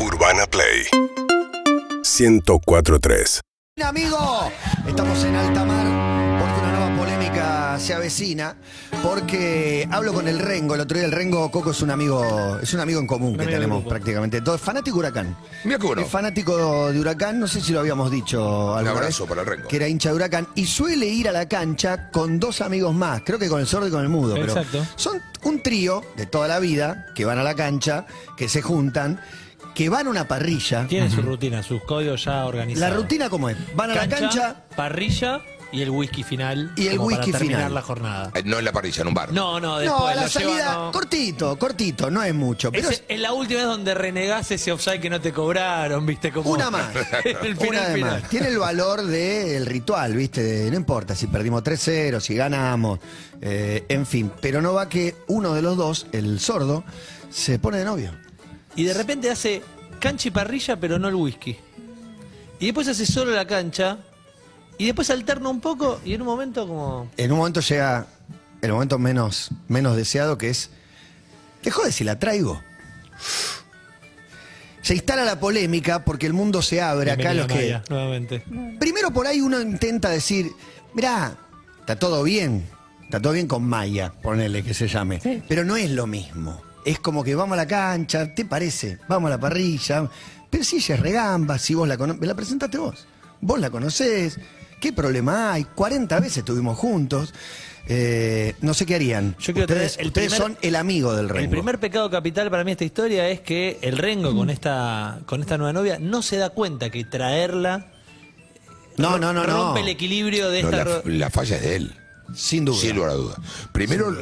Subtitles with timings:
[0.00, 0.86] Urbana Play
[2.02, 3.40] 1043
[3.84, 4.50] Amigo,
[4.86, 8.56] estamos en alta mar porque una nueva polémica se avecina.
[9.02, 10.74] Porque hablo con el Rengo.
[10.74, 13.46] El otro día el Rengo Coco es un amigo, es un amigo en común que
[13.46, 14.40] tenemos prácticamente.
[14.40, 15.36] Todo, fanático Huracán.
[15.64, 16.02] Mira bueno.
[16.02, 19.46] Es fanático de Huracán, no sé si lo habíamos dicho alguna abrazo vez, para el
[19.46, 19.68] Rengo.
[19.68, 20.48] Que era hincha de Huracán.
[20.56, 23.86] Y suele ir a la cancha con dos amigos más, creo que con el sordo
[23.86, 24.34] y con el mudo.
[24.34, 24.84] Pero Exacto.
[24.96, 28.06] son un trío de toda la vida que van a la cancha,
[28.36, 29.20] que se juntan,
[29.78, 30.88] que van a una parrilla.
[30.88, 32.96] Tienen su rutina, sus códigos ya La organizados.
[32.96, 33.56] rutina, ¿cómo es?
[33.76, 35.40] Van a la cancha parrilla
[35.70, 36.72] y el whisky final.
[36.74, 37.74] Y el como whisky para terminar final.
[37.74, 38.30] la jornada.
[38.34, 39.32] Eh, No en la parrilla, en un bar.
[39.32, 40.90] No, no, después No, a la lo salida, no.
[40.90, 42.72] cortito, cortito, no es mucho.
[42.72, 46.04] Pero Es, es es la última vez donde renegás ese offside que no te cobraron,
[46.04, 46.32] ¿viste?
[46.32, 46.88] Como una más.
[47.24, 48.20] el final, una de final.
[48.22, 48.28] más.
[48.30, 50.42] Tiene el valor del ritual, ¿viste?
[50.42, 52.98] De- no importa si perdimos 3-0, si ganamos,
[53.40, 54.32] eh, en fin.
[54.40, 56.82] Pero no va que uno de los dos, el sordo,
[57.30, 58.10] se pone de novio.
[58.74, 59.60] Y de repente hace
[59.98, 61.56] cancha y parrilla, pero no el whisky.
[62.60, 63.98] Y después hace solo la cancha.
[64.78, 67.10] Y después alterna un poco y en un momento como...
[67.16, 68.06] En un momento llega
[68.62, 70.70] el momento menos, menos deseado que es.
[71.62, 72.60] Dejó de si la traigo.
[74.82, 77.54] Se instala la polémica porque el mundo se abre acá los que.
[77.54, 78.44] Maya, nuevamente.
[78.78, 80.50] Primero por ahí uno intenta decir,
[80.94, 81.36] mirá,
[81.80, 82.64] está todo bien,
[83.02, 86.62] está todo bien con Maya, ponele que se llame, pero no es lo mismo.
[86.88, 88.98] Es como que vamos a la cancha, ¿te parece?
[89.08, 90.08] Vamos a la parrilla,
[90.48, 93.06] pero si ella es regamba, si vos la conoces, la presentaste vos,
[93.40, 94.38] vos la conocés,
[94.80, 95.64] ¿qué problema hay?
[95.64, 97.34] 40 veces estuvimos juntos,
[97.88, 99.36] eh, no sé qué harían.
[99.38, 101.44] Yo quiero ustedes el ustedes primer- son el amigo del Rengo.
[101.44, 105.20] El primer pecado capital para mí de esta historia es que el Rengo con esta,
[105.26, 107.86] con esta nueva novia no se da cuenta que traerla
[108.96, 109.64] no, no, no, no.
[109.66, 110.84] rompe el equilibrio de No, esta...
[110.84, 111.94] la, la falla es de él.
[112.34, 112.78] Sin duda.
[112.78, 113.36] Sin lugar a duda.
[113.72, 114.14] Primero,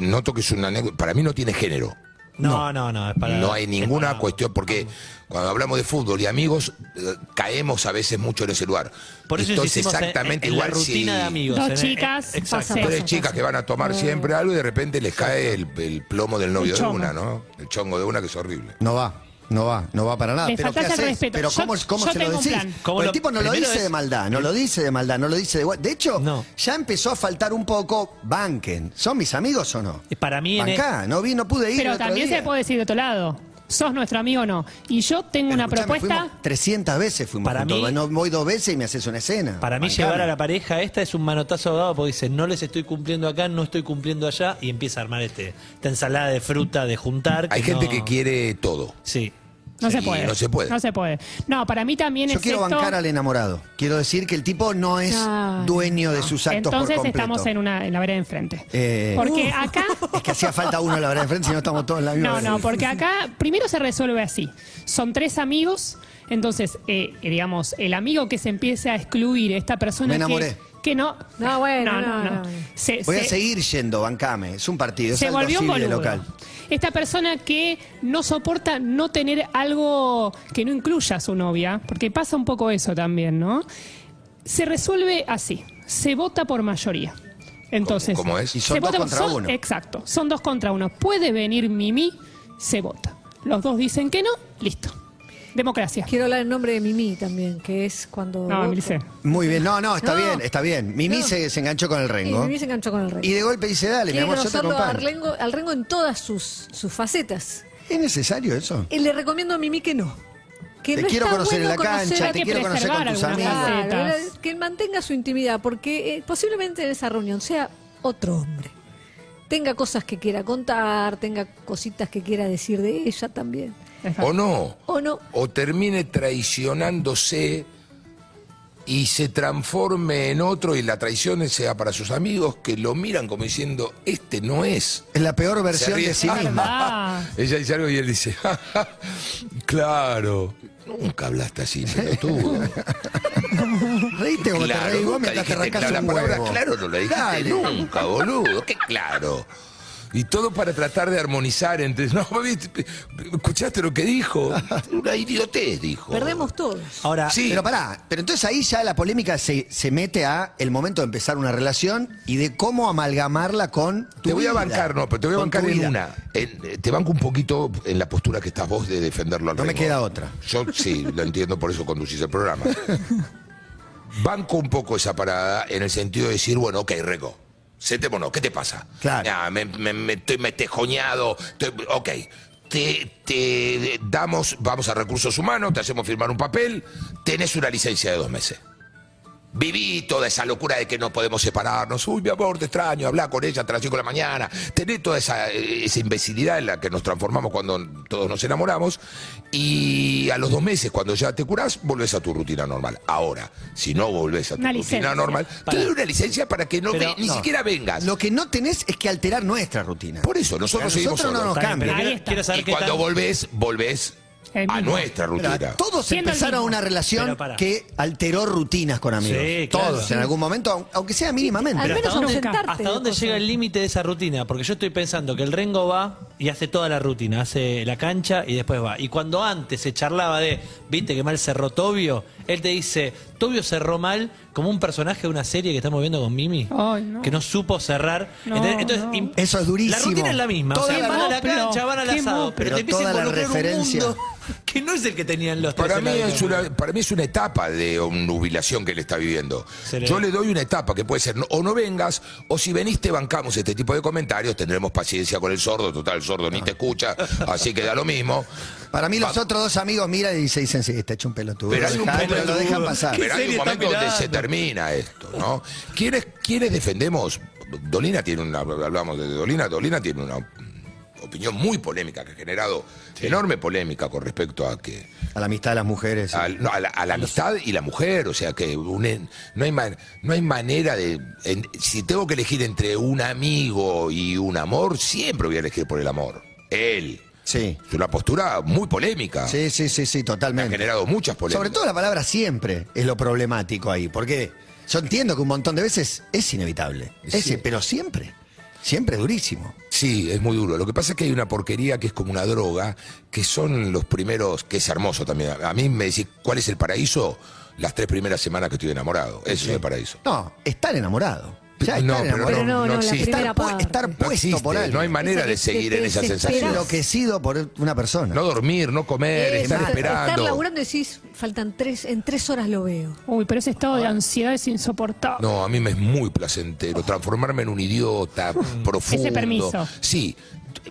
[0.00, 0.96] noto que es una anécdota.
[0.96, 1.94] Para mí no tiene género.
[2.38, 3.38] No, no, no, es para...
[3.38, 4.86] no hay ninguna para- cuestión, porque
[5.28, 8.90] cuando hablamos de fútbol y amigos, eh, caemos a veces mucho en ese lugar.
[9.28, 11.56] Por eso Esto es exactamente en, en igual la rutina si de amigos.
[11.58, 12.74] Dos en- en- chicas, exacto.
[12.74, 15.68] pasa Tres chicas que van a tomar siempre algo y de repente les cae el,
[15.78, 17.44] el plomo del novio El de una, ¿no?
[17.58, 18.74] El chongo de una que es horrible.
[18.80, 20.48] No va, no va, no va para nada.
[20.56, 20.98] Pero ¿qué haces?
[20.98, 21.32] respeto.
[21.32, 22.48] Pero Yo- ¿cómo, cómo yo se lo decís?
[22.48, 22.74] plan.
[22.82, 25.28] ¿Cómo lo- el tipo no lo dice de maldad, no lo dice de maldad, no
[25.28, 25.76] lo dice de...
[25.78, 26.44] De hecho, No.
[26.56, 28.92] ya empezó a faltar un poco, banquen.
[28.94, 30.02] ¿Son mis amigos o no?
[30.10, 30.58] Y Para mí...
[30.58, 32.38] Bancá, no vi, no pude ir el Pero otro también día.
[32.38, 33.38] se puede decir de otro lado.
[33.74, 34.64] Sos nuestro amigo o no.
[34.88, 36.18] Y yo tengo una Escuchame, propuesta.
[36.20, 37.88] fuimos 300 veces fuimos Para juntos.
[37.88, 39.58] mí- No voy dos veces y me haces una escena.
[39.60, 40.04] Para mí Bancame.
[40.06, 43.28] llevar a la pareja esta es un manotazo ahogado porque dice, no les estoy cumpliendo
[43.28, 46.96] acá, no estoy cumpliendo allá y empieza a armar este, esta ensalada de fruta, de
[46.96, 47.48] juntar.
[47.50, 48.94] Hay gente no- que quiere todo.
[49.02, 49.32] Sí.
[49.84, 50.26] No Sí, se puede.
[50.26, 50.70] no se puede.
[50.70, 51.18] No se puede.
[51.46, 53.60] No, para mí también Yo quiero bancar al enamorado.
[53.76, 55.16] Quiero decir que el tipo no es
[55.66, 58.66] dueño de sus actos Entonces por estamos en, una, en la vereda de enfrente.
[58.72, 59.84] Eh, Porque acá.
[60.14, 62.12] Es que hacía falta uno, la verdad, de frente, si no estamos todos en la
[62.14, 62.50] misma No, vereda.
[62.50, 64.48] no, porque acá primero se resuelve así.
[64.84, 65.98] Son tres amigos,
[66.30, 70.50] entonces, eh, eh, digamos, el amigo que se empiece a excluir, esta persona Me enamoré.
[70.56, 71.16] que, que no...
[71.38, 72.24] No, bueno, no, no.
[72.24, 72.50] no, no.
[72.74, 74.56] Se- Voy a se- seguir yendo, bancame.
[74.56, 75.88] Es un partido, es se volvió un de boludo.
[75.96, 76.22] local.
[76.68, 82.10] Esta persona que no soporta no tener algo que no incluya a su novia, porque
[82.10, 83.62] pasa un poco eso también, ¿no?
[84.44, 87.14] Se resuelve así, se vota por mayoría.
[87.70, 88.54] Entonces, ¿Cómo- cómo es?
[88.54, 89.48] Y son se dos vota- contra son- uno.
[89.48, 90.90] Exacto, son dos contra uno.
[90.90, 92.12] Puede venir Mimi,
[92.58, 93.16] se vota.
[93.44, 94.30] Los dos dicen que no,
[94.60, 94.90] listo.
[95.54, 96.04] Democracia.
[96.08, 98.40] Quiero hablar en nombre de Mimi también, que es cuando.
[98.48, 98.64] No, voto.
[98.72, 98.98] Emilce.
[99.22, 100.16] Muy bien, no, no, está No.
[100.18, 100.96] bien, está bien.
[100.96, 101.26] Mimi No.
[101.26, 102.42] se, se enganchó con el Y rengo.
[102.44, 103.28] Mimi se enganchó con el rey.
[103.28, 105.06] Y de golpe dice, dale, mi Quiere amor, yo te conocerlo al acompaño.
[105.08, 107.64] rengo, al rengo en todas sus, sus facetas.
[107.88, 108.86] ¿Es necesario eso?
[108.90, 110.14] Y le recomiendo a Mimi que no.
[110.82, 112.60] Que Te no quiero está conocer en bueno la conocer cancha, a- te que quiero
[112.62, 113.86] conocer con preservar tus algunas amigos.
[113.88, 114.38] Claro, facetas.
[114.40, 117.70] que mantenga su intimidad, porque eh, posiblemente en esa reunión sea
[118.02, 118.70] otro hombre.
[119.48, 123.74] Tenga cosas que quiera contar, tenga cositas que quiera decir de ella también.
[124.20, 124.76] ¿O no?
[124.86, 125.18] ¿O no?
[125.32, 127.66] O termine traicionándose
[128.86, 133.26] y se transforme en otro y la traición sea para sus amigos que lo miran
[133.28, 135.04] como diciendo, este no es.
[135.14, 137.26] Es la peor versión de sí misma.
[137.36, 138.88] Ella dice algo y él dice, "Ja, ja,
[139.64, 140.54] claro,
[140.86, 142.60] nunca hablaste así, pelotudo.
[144.18, 147.50] Reíste como te Claro, reí vos mientras te un palabra claro, no la dijiste Dale.
[147.50, 148.64] nunca, boludo.
[148.66, 149.46] Qué claro.
[150.14, 152.06] Y todo para tratar de armonizar entre.
[152.06, 152.86] No, ¿viste?
[153.32, 154.54] ¿escuchaste lo que dijo?
[154.92, 156.10] Una idiotez, dijo.
[156.12, 156.78] Perdemos todos.
[157.02, 157.48] Ahora, Sí.
[157.50, 161.06] Pero pará, pero entonces ahí ya la polémica se, se mete a el momento de
[161.06, 165.20] empezar una relación y de cómo amalgamarla con tu Te voy a bancar, no, pero
[165.20, 165.88] te voy a con bancar en vida.
[165.88, 166.08] una.
[166.32, 169.56] En- eh, te banco un poquito en la postura que estás vos de defenderlo al
[169.56, 170.30] No me queda otra.
[170.46, 172.64] Yo sí, lo entiendo, por eso conducís el programa.
[174.22, 176.92] Banco un poco esa parada en el sentido de decir, bueno, ok,
[177.84, 178.86] Rego, sentémonos, ¿qué te pasa?
[179.00, 179.24] Claro.
[179.24, 182.08] Ya, me, me, me estoy me tejoñado, estoy- ok.
[182.68, 186.82] te, te damos, vamos a recursos humanos, te hacemos firmar un papel,
[187.24, 188.58] tenés una licencia de dos meses.
[189.56, 192.06] Viví toda esa locura de que no podemos separarnos.
[192.08, 194.50] Uy, mi amor, te extraño, hablar con ella hasta las 5 de la mañana.
[194.74, 197.78] Tener toda esa, esa imbecilidad en la que nos transformamos cuando
[198.08, 198.98] todos nos enamoramos.
[199.52, 202.98] Y a los dos meses, cuando ya te curás, volvés a tu rutina normal.
[203.06, 205.14] Ahora, si no volvés a tu Una rutina licencia.
[205.14, 207.34] normal, te doy una licencia para que no Pero, ve- ni no.
[207.34, 208.04] siquiera vengas.
[208.04, 210.22] Lo que no tenés es que alterar nuestra rutina.
[210.22, 211.56] Por eso, nosotros A seguimos nosotros no solos.
[211.56, 212.22] nos cambia.
[212.24, 214.14] Quiero, saber Y cuando tan- volvés, volvés
[214.54, 214.90] El a mismo.
[214.92, 215.72] nuestra Pero rutina.
[215.76, 219.38] todos Siendo empezaron una relación Pero que alteró rutinas con amigos.
[219.44, 219.88] Sí, claro.
[219.96, 221.80] todos, en algún momento, aun- aunque sea mínimamente.
[221.82, 224.46] Al Pero menos ¿hasta dónde- ¿Hasta de dónde llega el límite de esa rutina?
[224.46, 227.96] Porque yo estoy pensando que el Rengo va y hace toda la rutina, hace la
[227.96, 228.98] cancha y después va.
[229.00, 233.62] Y cuando antes se charlaba de, viste que mal cerró Tobio, él te dice, Tobio
[233.62, 237.22] cerró mal como un personaje de una serie que estamos viendo con Mimi, Ay, no.
[237.22, 238.28] que no supo cerrar.
[238.44, 239.12] No, Entonces, entonces, no.
[239.12, 239.98] im- Eso es durísimo.
[239.98, 240.74] La rutina es la misma.
[240.74, 242.80] Toda o sea, la- van a la Qué cancha, van al asado, pero, Pero te
[242.80, 244.18] empieza a toda la involucrar un referencia- mundo
[244.74, 247.10] que no es el que tenían los tres Para mí, es una, para mí es
[247.12, 249.64] una etapa de nubilación que él está viviendo.
[249.92, 252.72] Le- Yo le doy una etapa que puede ser no- o no vengas, o si
[252.72, 256.50] venís te bancamos este tipo de comentarios, tendremos paciencia con el sordo, total, el sordo
[256.50, 257.16] ni te escucha,
[257.48, 258.44] así que da lo mismo.
[258.90, 261.34] Para mí, los Va- otros dos amigos miran y se dicen, sí, está hecho un
[261.34, 261.70] pelotudo.
[261.70, 263.16] Pero hay un Dejá, momento- lo dejan pasar.
[263.18, 265.62] Pero hay un momento donde se termina esto, ¿no?
[265.96, 267.40] ¿Quiénes, quiénes defendemos?
[267.90, 270.36] Dolina tiene una, hablamos de Dolina, Dolina tiene una
[271.24, 272.84] opinión muy polémica que ha generado
[273.20, 276.32] enorme polémica con respecto a que A la amistad de las mujeres.
[276.60, 279.96] no, a, la, a la amistad y la mujer, o sea que no, hay man-
[280.22, 281.18] no hay manera de...
[281.44, 285.86] en- si tengo que elegir entre un amigo y un amor, siempre voy a elegir
[285.86, 286.42] por el amor.
[286.70, 287.20] Él.
[287.44, 287.76] Sí.
[287.86, 289.46] Es una postura muy polémica.
[289.46, 290.70] Sí, sí, sí, sí, Ha totalmente.
[290.70, 291.58] generado muchas polémicas.
[291.58, 294.50] Sobre todo la palabra siempre es lo problemático ahí, porque
[294.88, 297.58] yo entiendo que un montón de veces es inevitable, Sí.
[297.62, 298.32] Pero siempre,
[298.84, 299.74] siempre es durísimo.
[299.88, 300.76] Sí, es muy duro.
[300.76, 302.96] Lo que pasa es que hay una porquería que es como una droga,
[303.30, 305.52] que son los primeros, que es hermoso también.
[305.62, 307.38] A mí me decís, ¿cuál es el paraíso?
[307.78, 309.42] Las tres primeras semanas que estoy enamorado.
[309.46, 310.18] Eso es el paraíso.
[310.24, 311.63] No, estar enamorado.
[311.80, 312.46] Ya, No, estar pero.
[312.46, 313.16] Pero no, no, existe.
[313.24, 313.82] primera estar, pu- parte.
[313.84, 314.94] estar No puesto existe, por algo.
[314.94, 316.68] no hay manera de seguir te en esa sensación.
[316.70, 318.34] enloquecido por una persona.
[318.34, 320.44] No dormir, no comer, Es estar estar, estar esperando.
[320.44, 323.14] laburando y decís, faltan tres, en tres horas lo veo.
[323.26, 325.46] Uy, pero ese estado de ansiedad es insoportable.
[325.46, 328.52] No, a mí me es muy placentero transformarme en un idiota
[328.84, 329.24] profundo.
[329.24, 329.86] Ese permiso.
[330.00, 330.36] Sí,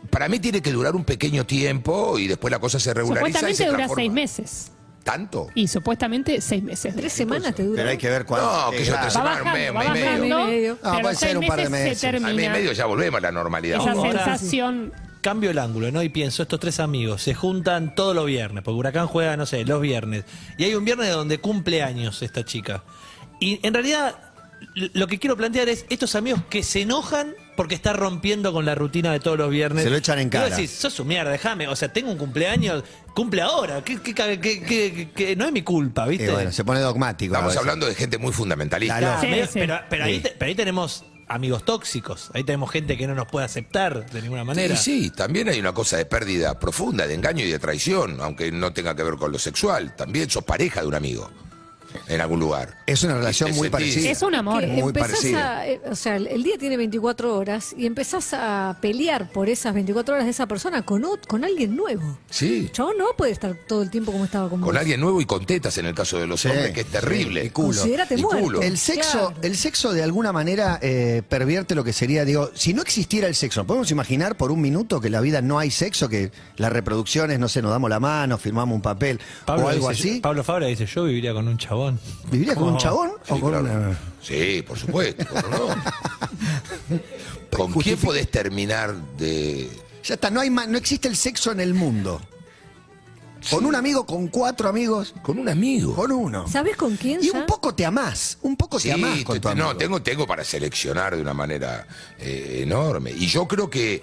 [0.09, 3.31] para mí tiene que durar un pequeño tiempo y después la cosa se regulariza y
[3.31, 4.01] Supuestamente se dura transforma.
[4.01, 4.71] seis meses.
[5.03, 5.49] ¿Tanto?
[5.53, 6.95] Y supuestamente seis meses.
[6.95, 7.75] Tres semanas te dura.
[7.77, 8.47] Pero hay que ver cuánto.
[8.47, 9.91] No, que yo tres semanas, un mes, un mes y
[10.21, 10.45] medio.
[10.45, 10.77] medio.
[10.81, 11.99] Ah, puede ser un par de meses meses.
[11.99, 12.53] se Al mes y termina.
[12.53, 13.81] medio ya volvemos a la normalidad.
[13.81, 14.93] Esa sensación.
[15.21, 16.03] Cambio el ángulo, ¿no?
[16.03, 19.63] Y pienso, estos tres amigos se juntan todos los viernes, porque Huracán juega, no sé,
[19.65, 20.25] los viernes.
[20.57, 22.83] Y hay un viernes donde cumple años esta chica.
[23.39, 24.15] Y en realidad,
[24.75, 28.75] lo que quiero plantear es estos amigos que se enojan porque está rompiendo con la
[28.75, 29.83] rutina de todos los viernes.
[29.83, 30.55] Se lo echan en Y vos cara.
[30.55, 31.67] decís, sos un mierda, déjame.
[31.67, 32.83] O sea, tengo un cumpleaños,
[33.13, 33.83] cumple ahora.
[33.83, 36.25] ¿Qué, qué, qué- qué- qué- qué- no es mi culpa, ¿viste?
[36.25, 37.33] Y bueno, se pone dogmático.
[37.33, 37.59] Estamos veces.
[37.59, 38.97] hablando de gente muy fundamentalista.
[38.99, 39.21] Claro.
[39.21, 39.51] Sí, Medio- sí.
[39.59, 40.21] Pero, pero ahí Sí.
[40.23, 42.29] te- pero ahí tenemos amigos tóxicos.
[42.33, 44.73] Ahí tenemos gente que no nos puede aceptar de ninguna manera.
[44.73, 48.51] Y sí, también hay una cosa de pérdida profunda, de engaño y de traición, aunque
[48.51, 49.95] no tenga que ver con lo sexual.
[49.95, 51.31] También sos pareja de un amigo
[52.07, 52.77] en algún lugar.
[52.87, 54.09] Es una relación muy sentís- parecida.
[54.11, 54.61] Es un amor.
[54.61, 55.57] Que Muy empezás parecida.
[55.59, 59.73] a, eh, o sea, el día tiene 24 horas y empezás a pelear por esas
[59.73, 62.17] 24 horas de esa persona con, con alguien nuevo.
[62.29, 64.77] Sí, El chabón no puede estar todo el tiempo como estaba con, con vos.
[64.77, 67.41] alguien nuevo y con tetas en el caso de los Sí, hombres, que es terrible.
[67.41, 67.67] sí, y culo.
[67.67, 68.43] Considérate Y muerto.
[68.43, 68.61] culo.
[68.61, 69.33] El sexo, Claro.
[69.41, 73.35] el sexo de alguna manera eh, pervierte lo que sería, digo, si no existiera el
[73.35, 77.39] sexo, ¿podemos imaginar por un minuto que la vida no hay sexo, que las reproducciones,
[77.39, 80.19] no sé, nos damos la mano, firmamos un papel Pablo, o algo dice, así?
[80.19, 81.82] Pablo Fabra dice, yo viviría con un chabón.
[82.31, 83.65] ¿Viviría con un chabón Sí, o con claro.
[83.65, 83.97] una...?
[84.21, 85.25] Sí, por supuesto.
[85.29, 85.75] ¿cómo no?
[87.57, 89.69] ¿Con quién podés terminar de...?
[90.03, 92.21] Ya está, no, hay no existe el sexo en el mundo.
[93.49, 95.93] Con un amigo, con cuatro amigos, Con un amigo.
[95.95, 96.47] con uno.
[96.47, 97.39] ¿Sabes con quién Y ya?
[97.39, 99.67] un poco te amás, un poco te amás con te- tu amigo.
[99.67, 101.85] no, tengo, tengo para seleccionar de una manera
[102.19, 103.11] eh, enorme.
[103.11, 104.01] Y yo creo que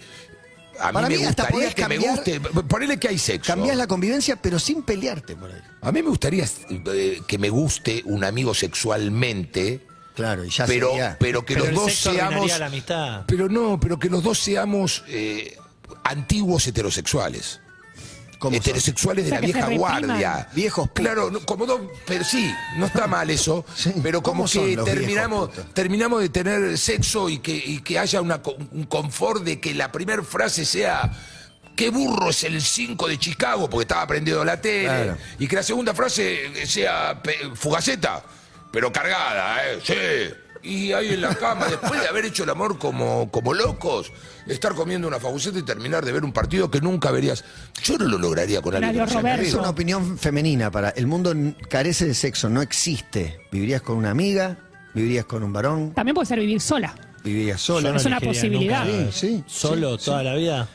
[0.80, 2.40] a mí Para me mí hasta gustaría podés que me cambiar- guste.
[2.40, 3.52] Ponele que hay sexo.
[3.52, 5.60] Cambiás la convivencia, pero sin pelearte por ahí.
[5.82, 9.86] A mí me gustaría eh, que me guste un amigo sexualmente.
[10.14, 12.58] Claro, y ya pero, sería- pero que Pero los el dos sexo seamos.
[12.58, 13.24] la amistad.
[13.26, 15.56] Pero no, pero que los dos seamos eh,
[16.04, 17.60] antiguos heterosexuales.
[18.52, 20.48] Heterosexuales de la vieja guardia.
[20.54, 21.04] Viejos putos.
[21.04, 24.64] Claro, no, como dos, pero sí, no está mal eso, Sí, pero como ¿cómo son
[24.66, 28.40] que terminamos, terminamos de tener sexo y que, y que haya una,
[28.72, 31.10] un confort de que la primera frase sea
[31.76, 35.16] qué burro es el 5 de Chicago, porque estaba prendido la tele, Claro.
[35.38, 37.20] y que la segunda frase sea
[37.54, 38.22] fugaceta,
[38.72, 39.78] pero cargada, ¿eh?
[39.82, 40.34] Sí.
[40.62, 44.12] Y ahí en la cama, después de haber hecho el amor como, como locos,
[44.46, 47.44] estar comiendo una fabuceta y terminar de ver un partido que nunca verías.
[47.82, 48.92] Yo no lo lograría con alguien.
[48.92, 49.42] Que no sea mi Roberto.
[49.42, 49.60] Es amigo.
[49.60, 50.90] una opinión femenina para.
[50.90, 53.40] El mundo n- carece de sexo, no existe.
[53.50, 54.58] ¿Vivirías con una amiga?
[54.94, 55.92] ¿Vivirías con un varón?
[55.94, 56.94] También puede ser vivir sola.
[57.24, 57.90] ¿Vivirías Yo sola?
[57.92, 58.84] no Es una elegiría posibilidad.
[58.86, 60.68] nunca Sí, sí, Solo sí, toda la vida.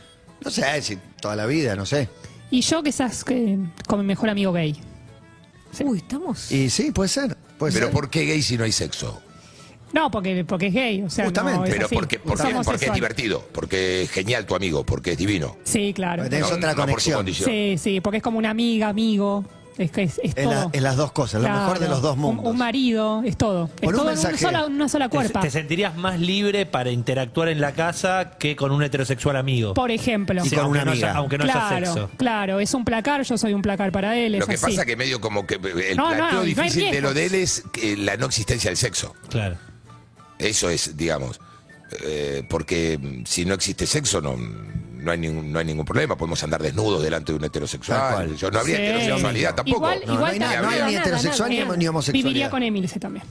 [0.43, 2.09] No sé si toda la vida, no sé.
[2.51, 4.79] Y yo quizás que, con mi mejor amigo gay.
[5.83, 6.51] Uy, estamos.
[6.51, 7.35] Y sí, puede ser.
[7.57, 7.93] Puede Pero ser.
[7.93, 9.21] ¿por qué gay si no hay sexo?
[9.95, 11.01] No, porque, porque es gay.
[11.03, 11.57] O sea, Justamente.
[11.59, 11.95] no, es Pero así.
[11.95, 12.95] porque, porque, Somos porque es sexuales.
[13.15, 15.55] divertido, porque es genial tu amigo, porque es divino.
[15.63, 16.23] Sí, claro.
[16.23, 17.17] Porque tenés No, otra no por su conexión.
[17.17, 17.49] condición.
[17.49, 19.45] Sí, sí, porque es como una amiga, amigo.
[19.77, 20.69] Es que es, es Es, la- todo.
[20.71, 22.45] es las dos cosas, lo mejor de los dos Un- mundos.
[22.45, 23.65] Un, marido, es todo.
[23.75, 24.33] Es Por un todo en mensaje.
[24.35, 25.41] una sola, una sola Te, cuerpa.
[25.41, 29.73] te sentirías más libre para interactuar en la casa que con un heterosexual amigo.
[29.73, 30.41] Por ejemplo.
[30.45, 31.19] Y con aunque una no haya- amiga.
[31.19, 32.09] aunque no haya claro, sexo.
[32.17, 34.65] claro, es un placar, yo soy un placar para él, es Lo que así.
[34.65, 37.01] pasa que medio como que el No, no, planteo no hay difícil de riesgos.
[37.09, 39.13] lo de él es que la no existencia del sexo.
[39.29, 39.57] Claro.
[40.39, 41.39] Eso es, digamos.
[42.03, 46.17] Eh, porque si no existe sexo, no, no, hay ningún, no hay ningún problema.
[46.17, 48.35] Podemos andar desnudos delante de un heterosexual.
[48.35, 48.81] Yo no habría Sí.
[48.83, 49.77] heterosexualidad tampoco.
[49.77, 51.71] Igual, No, no igual hay, na- ta- no hay nada, ni nada, heterosexual nada.
[51.71, 52.27] ni, ni homosexualidad.
[52.27, 53.25] Viviría con Emilce también.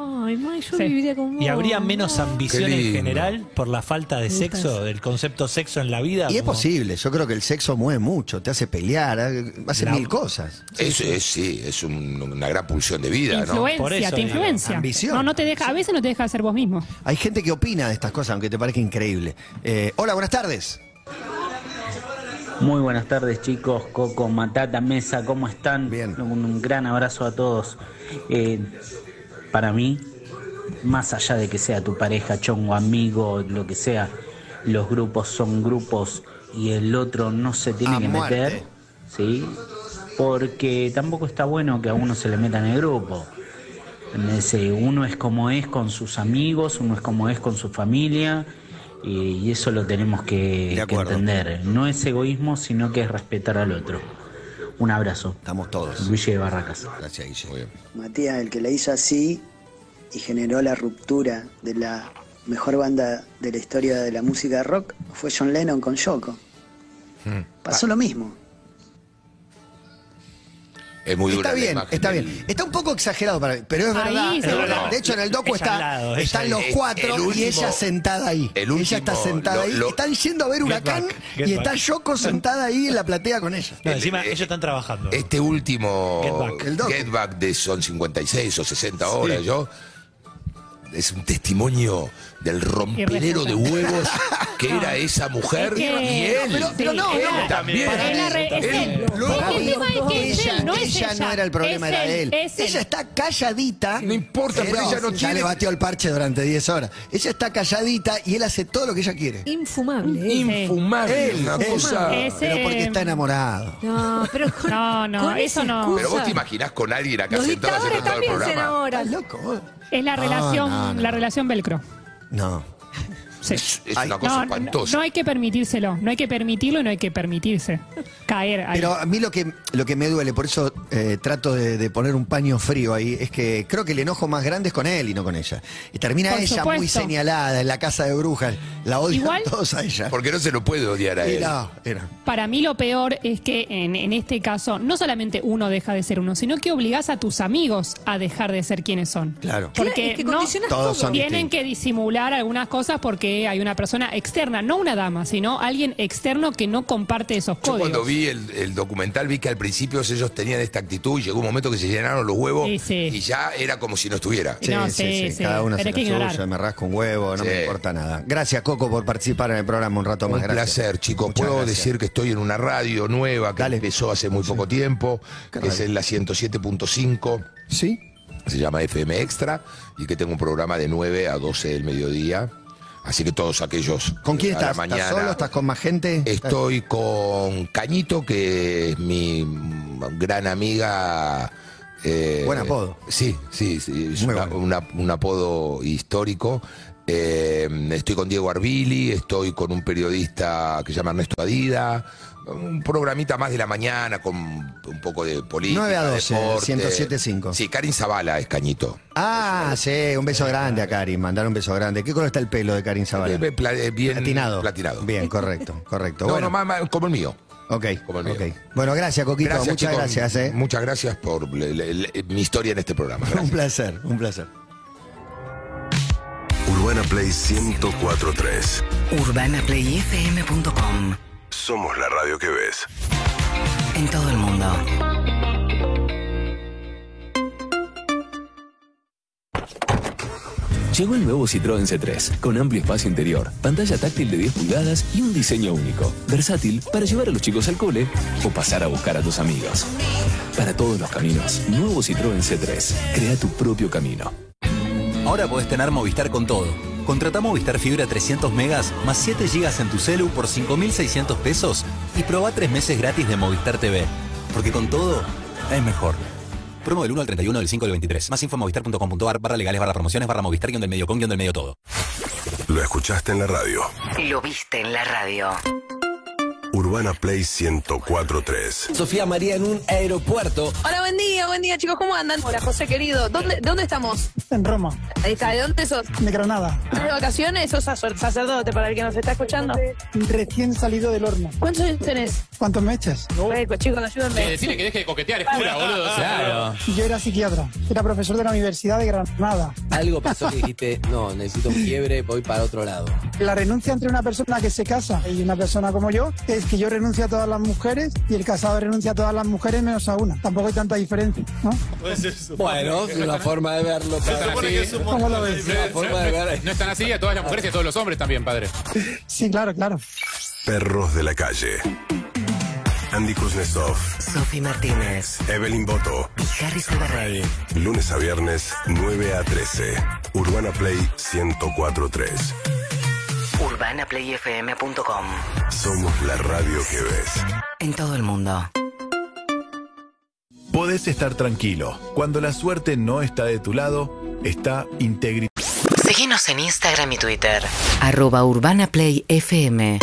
[0.00, 0.82] Ay, May, yo Sí.
[0.84, 1.42] viviría con vos.
[1.42, 2.96] ¿Y habría menos ambición Qué en lindo.
[2.98, 6.28] general por la falta de sexo, del concepto sexo en la vida?
[6.30, 9.18] Y es Como- posible, yo creo que el sexo mueve mucho, te hace pelear,
[9.66, 10.64] hace La- mil cosas.
[10.76, 13.54] Eso es, sí, es un- una gran pulsión de vida, ¿no?
[13.54, 14.76] Influencia, Por eso te digo, influencia.
[14.76, 15.14] ambición.
[15.16, 16.86] No, no te deja, a veces no te deja ser vos mismo.
[17.04, 19.34] Hay gente que opina de estas cosas, aunque te parezca increíble.
[19.64, 20.80] Eh, hola, buenas tardes.
[22.60, 25.90] Muy buenas tardes chicos, Coco, Matata, Mesa, ¿cómo están?
[25.90, 26.20] Bien.
[26.20, 27.78] Un, un gran abrazo a todos.
[28.28, 28.58] Eh,
[29.50, 29.98] para mí,
[30.84, 34.08] más allá de que sea tu pareja, chongo, amigo, lo que sea,
[34.64, 36.22] los grupos son grupos
[36.54, 38.40] y el otro no se tiene A que muerte.
[38.40, 38.62] meter,
[39.08, 39.44] ¿sí?
[40.16, 43.26] Porque tampoco está bueno que a uno se le meta en el grupo.
[44.72, 48.46] Uno es como es con sus amigos, uno es como es con su familia
[49.04, 51.60] y, eso lo tenemos que, que entender.
[51.64, 54.00] No es egoísmo, sino que es respetar al otro.
[54.78, 55.34] Un abrazo.
[55.38, 56.08] Estamos todos.
[56.08, 56.86] Luigi de Barracas.
[56.98, 57.48] Gracias, Guille.
[57.48, 57.70] Muy bien.
[57.94, 59.42] Matías, el que la hizo así
[60.12, 62.12] y generó la ruptura de la
[62.46, 66.36] mejor banda de la historia de la música rock fue John Lennon con Yoko.
[67.62, 68.32] Pasó lo mismo.
[71.08, 72.44] Es muy dura Está la bien, imagen está del- bien.
[72.48, 74.84] Está un poco exagerado para mí, pero es Ahí verdad.
[74.86, 74.90] es.
[74.90, 77.20] De hecho, en el docu Ella está, al lado, ella están al- los cuatro el
[77.22, 78.50] y último- ella sentada ahí.
[78.54, 79.72] el ella está último, sentada lo- ahí.
[79.72, 81.78] lo- están yendo a ver Huracán back, get y está back.
[81.78, 83.76] Yoko sentada ahí en la platea con ella.
[83.84, 85.10] No, encima eh, ellos están trabajando.
[85.12, 86.64] Este último Get Back.
[86.66, 86.90] El docu.
[86.92, 89.68] Get Back de son 56 o 60 horas, yo
[90.92, 92.10] es un testimonio
[92.40, 94.08] del rompelero de huevos
[94.58, 96.50] que era esa mujer Es que- y él.
[96.52, 97.46] Pero- pero no, él no.
[97.48, 97.90] también.
[97.90, 98.52] Es Él- él.
[98.52, 98.84] Es que
[99.56, 101.24] el tema es que es ella, él, no es ella ella.
[101.26, 102.30] no era el problema, Es era él.
[102.32, 102.66] es él.
[102.66, 104.00] Ella está calladita.
[104.02, 106.90] No importa, pero ella no ya tiene- le batió el parche durante 10 horas.
[107.10, 109.42] Ella está calladita y él hace todo lo que ella quiere.
[109.44, 110.32] Infumable.
[110.32, 111.66] Infumable, Él, una él.
[111.72, 112.14] cosa.
[112.16, 113.76] Ese- Pero porque está enamorado.
[113.82, 115.80] No, pero con, No, no, con eso no.
[115.80, 115.96] excusa.
[115.96, 118.86] Pero vos te imaginás con alguien acá Los sentado haciendo todo el también se programa.
[118.86, 119.10] Estás enamoran.
[119.12, 119.60] loco.
[119.90, 121.80] Es la No, relación, la relación velcro.
[122.30, 122.62] No.
[123.56, 123.80] Sí.
[123.86, 124.96] Es, una cosa No, espantosa.
[124.96, 127.80] no hay que permitírselo, no hay que permitirlo y no hay que permitirse
[128.26, 128.80] caer ahí.
[128.80, 131.90] Pero a mí lo que, lo que me duele, por eso eh, trato de, de
[131.90, 134.86] poner un paño frío ahí, es que creo que el enojo más grande es con
[134.86, 135.62] él y no con ella.
[135.92, 138.54] Y termina Por ella muy señalada en la casa de brujas.
[138.84, 140.08] La odian Igual- todos a ella.
[140.10, 141.42] Porque no se lo puede odiar a Y él.
[141.42, 142.08] no, era.
[142.24, 146.02] Para mí lo peor es que en, en este caso no solamente uno deja de
[146.02, 149.36] ser uno, sino que obligás a tus amigos a dejar de ser quienes son.
[149.40, 149.70] Claro.
[149.74, 151.58] Porque Claro, es que no condicionas Todos son tienen distintos.
[151.58, 156.52] que disimular algunas cosas porque hay una persona externa, no una dama, sino alguien externo
[156.52, 157.80] que no comparte esos Yo códigos.
[157.80, 161.38] cuando vi el, el documental vi que al principio ellos tenían esta actitud y llegó
[161.40, 162.94] un momento que se llenaron los huevos Sí, sí.
[163.12, 164.58] y ya era como si no estuviera.
[164.60, 165.42] Sí, No, sí, sí.
[165.42, 166.32] Cada uno Pero ignorar.
[166.32, 167.48] suyo, me rasco un huevo, no Sí.
[167.50, 168.22] me importa nada.
[168.26, 170.40] Gracias, Coco, por participar en el programa un rato más.
[170.40, 170.74] Un Gracias.
[170.76, 171.28] placer, chicos.
[171.28, 171.76] Muchas Puedo gracias.
[171.78, 173.76] decir que estoy en una radio nueva que Dale.
[173.76, 175.20] empezó hace muy poco tiempo,
[175.52, 175.86] ¿Qué que es radio?
[175.86, 178.00] en la 107.5, ¿Sí?
[178.46, 179.62] se llama FM Extra,
[179.98, 182.48] y que tengo un programa de 9 a 12 del mediodía.
[183.08, 184.76] Así que todos aquellos ¿Con quién estás?
[184.76, 185.00] mañana.
[185.02, 185.30] ¿Estás solo?
[185.30, 186.22] ¿Estás con más gente?
[186.26, 189.46] Estoy con Cañito, que es mi
[190.18, 191.50] gran amiga.
[192.04, 192.98] eh, Buen apodo.
[193.08, 194.58] Sí, sí, sí, es Muy una- bueno.
[194.64, 196.60] una- un apodo histórico.
[197.06, 202.04] Eh, estoy con Diego Arbili, estoy con un periodista que se llama Ernesto Adida,
[202.50, 205.80] un programita más de la mañana con un poco de política.
[205.82, 206.74] 9 a 12, deporte.
[206.76, 207.52] 107.5.
[207.54, 208.98] Sí, Karin Zavala es Cañito.
[209.14, 212.02] Ah, sí, un beso grande a Karin, mandar un beso grande.
[212.04, 213.34] ¿Qué color está el pelo de Karin Zavala?
[213.34, 214.60] Eh, pla- eh, bien Platinado.
[214.60, 215.02] platinado.
[215.02, 216.26] Bien, correcto, correcto.
[216.26, 217.34] No, bueno, no, más- más como el mío.
[217.70, 218.34] ok, como el mío.
[218.74, 219.54] Bueno, gracias, Coquito.
[219.56, 219.96] Muchas chicos.
[219.96, 220.50] gracias, ¿eh?
[220.54, 223.26] Muchas gracias por le- le- le- mi historia en este programa.
[223.40, 224.46] Un placer, un placer.
[226.70, 228.84] Urbana Play 1043.
[229.20, 231.16] UrbanaPlayFM.com
[231.50, 232.86] Somos la radio que ves.
[233.94, 234.66] En todo el mundo.
[240.96, 245.20] Llegó el nuevo Citroën C3, con amplio espacio interior, pantalla táctil de 10 pulgadas y
[245.20, 246.12] un diseño único.
[246.26, 248.08] Versátil para llevar a los chicos al cole
[248.44, 249.86] o pasar a buscar a tus amigos.
[250.56, 253.14] Para todos los caminos, nuevo Citroën C3.
[253.14, 254.32] Crea tu propio camino.
[255.24, 256.66] Ahora podés tener Movistar con todo.
[257.08, 262.22] Contrata Movistar Fibra 300 megas más 7 gigas en tu celu por 5.600 pesos y
[262.22, 264.04] probá 3 meses gratis de Movistar TV.
[264.52, 265.22] Porque con todo
[265.72, 266.16] es mejor.
[266.84, 268.28] Promo del 1 al 31 del 5 del 23.
[268.28, 271.38] Más info movistar.com.ar barra legales barra promociones barra movistar guion del medio con guion del
[271.38, 271.76] medio todo.
[272.66, 273.80] Lo escuchaste en la radio.
[274.18, 275.48] Lo viste en la radio.
[276.78, 278.90] Urbana Play 1043.
[278.92, 280.72] Sofía María en un aeropuerto.
[280.84, 282.40] Hola, buen día, buen día chicos, ¿cómo andan?
[282.44, 284.30] Hola José querido, ¿dónde, ¿dónde estamos?
[284.50, 284.96] En Roma.
[285.24, 286.06] Ahí está, ¿de dónde sos?
[286.20, 286.80] De Granada.
[286.84, 287.70] ¿Estás de vacaciones?
[287.72, 289.74] ¿Sos sacerdote para el que nos está escuchando?
[290.12, 291.50] Recién salido del horno.
[291.58, 292.44] ¿Cuántos años tenés?
[292.58, 293.28] ¿Cuántos me echas?
[293.36, 294.46] Bueno, chicos, ayúdenme.
[294.46, 296.14] Eh, decirle que deje de coquetear, es cura, boludo.
[296.16, 296.74] Claro.
[296.96, 297.68] Yo era psiquiatra.
[297.88, 299.72] Era profesor de la Universidad de Granada.
[299.90, 303.06] Algo pasó que dijiste, no, necesito un quiebre, voy para otro lado.
[303.38, 306.76] La renuncia entre una persona que se casa y una persona como yo es que
[306.78, 310.08] yo renuncio a todas las mujeres y el casado renuncia a todas las mujeres menos
[310.08, 310.40] a una.
[310.42, 311.70] Tampoco hay tanta diferencia, ¿no?
[312.56, 314.18] Bueno, es una forma de verlo.
[314.18, 314.98] No es así.
[315.04, 315.64] ¿Cómo lo ves?
[315.64, 316.64] Una forma de ver.
[316.64, 318.68] No es tan así a todas las mujeres y a todos los hombres también, padre.
[319.26, 319.98] Sí, claro, claro.
[320.64, 321.78] Perros de la calle.
[323.12, 326.30] Andy Kuznetsov, Sofi Martínez Evelyn Boto.
[326.36, 327.42] y Harry Salvarrey.
[327.76, 329.94] Lunes a viernes, 9 a 13.
[330.34, 330.96] Urbana Play
[331.32, 332.54] 1043.
[333.60, 335.24] UrbanaPlayFM.com
[335.70, 337.44] Somos la radio que ves.
[337.80, 338.70] En todo el mundo.
[340.72, 341.98] Podés estar tranquilo.
[342.14, 345.48] Cuando la suerte no está de tu lado, está integridad.
[346.04, 347.64] Seguinos en Instagram y Twitter.
[348.00, 349.98] Arroba UrbanaPlayFM.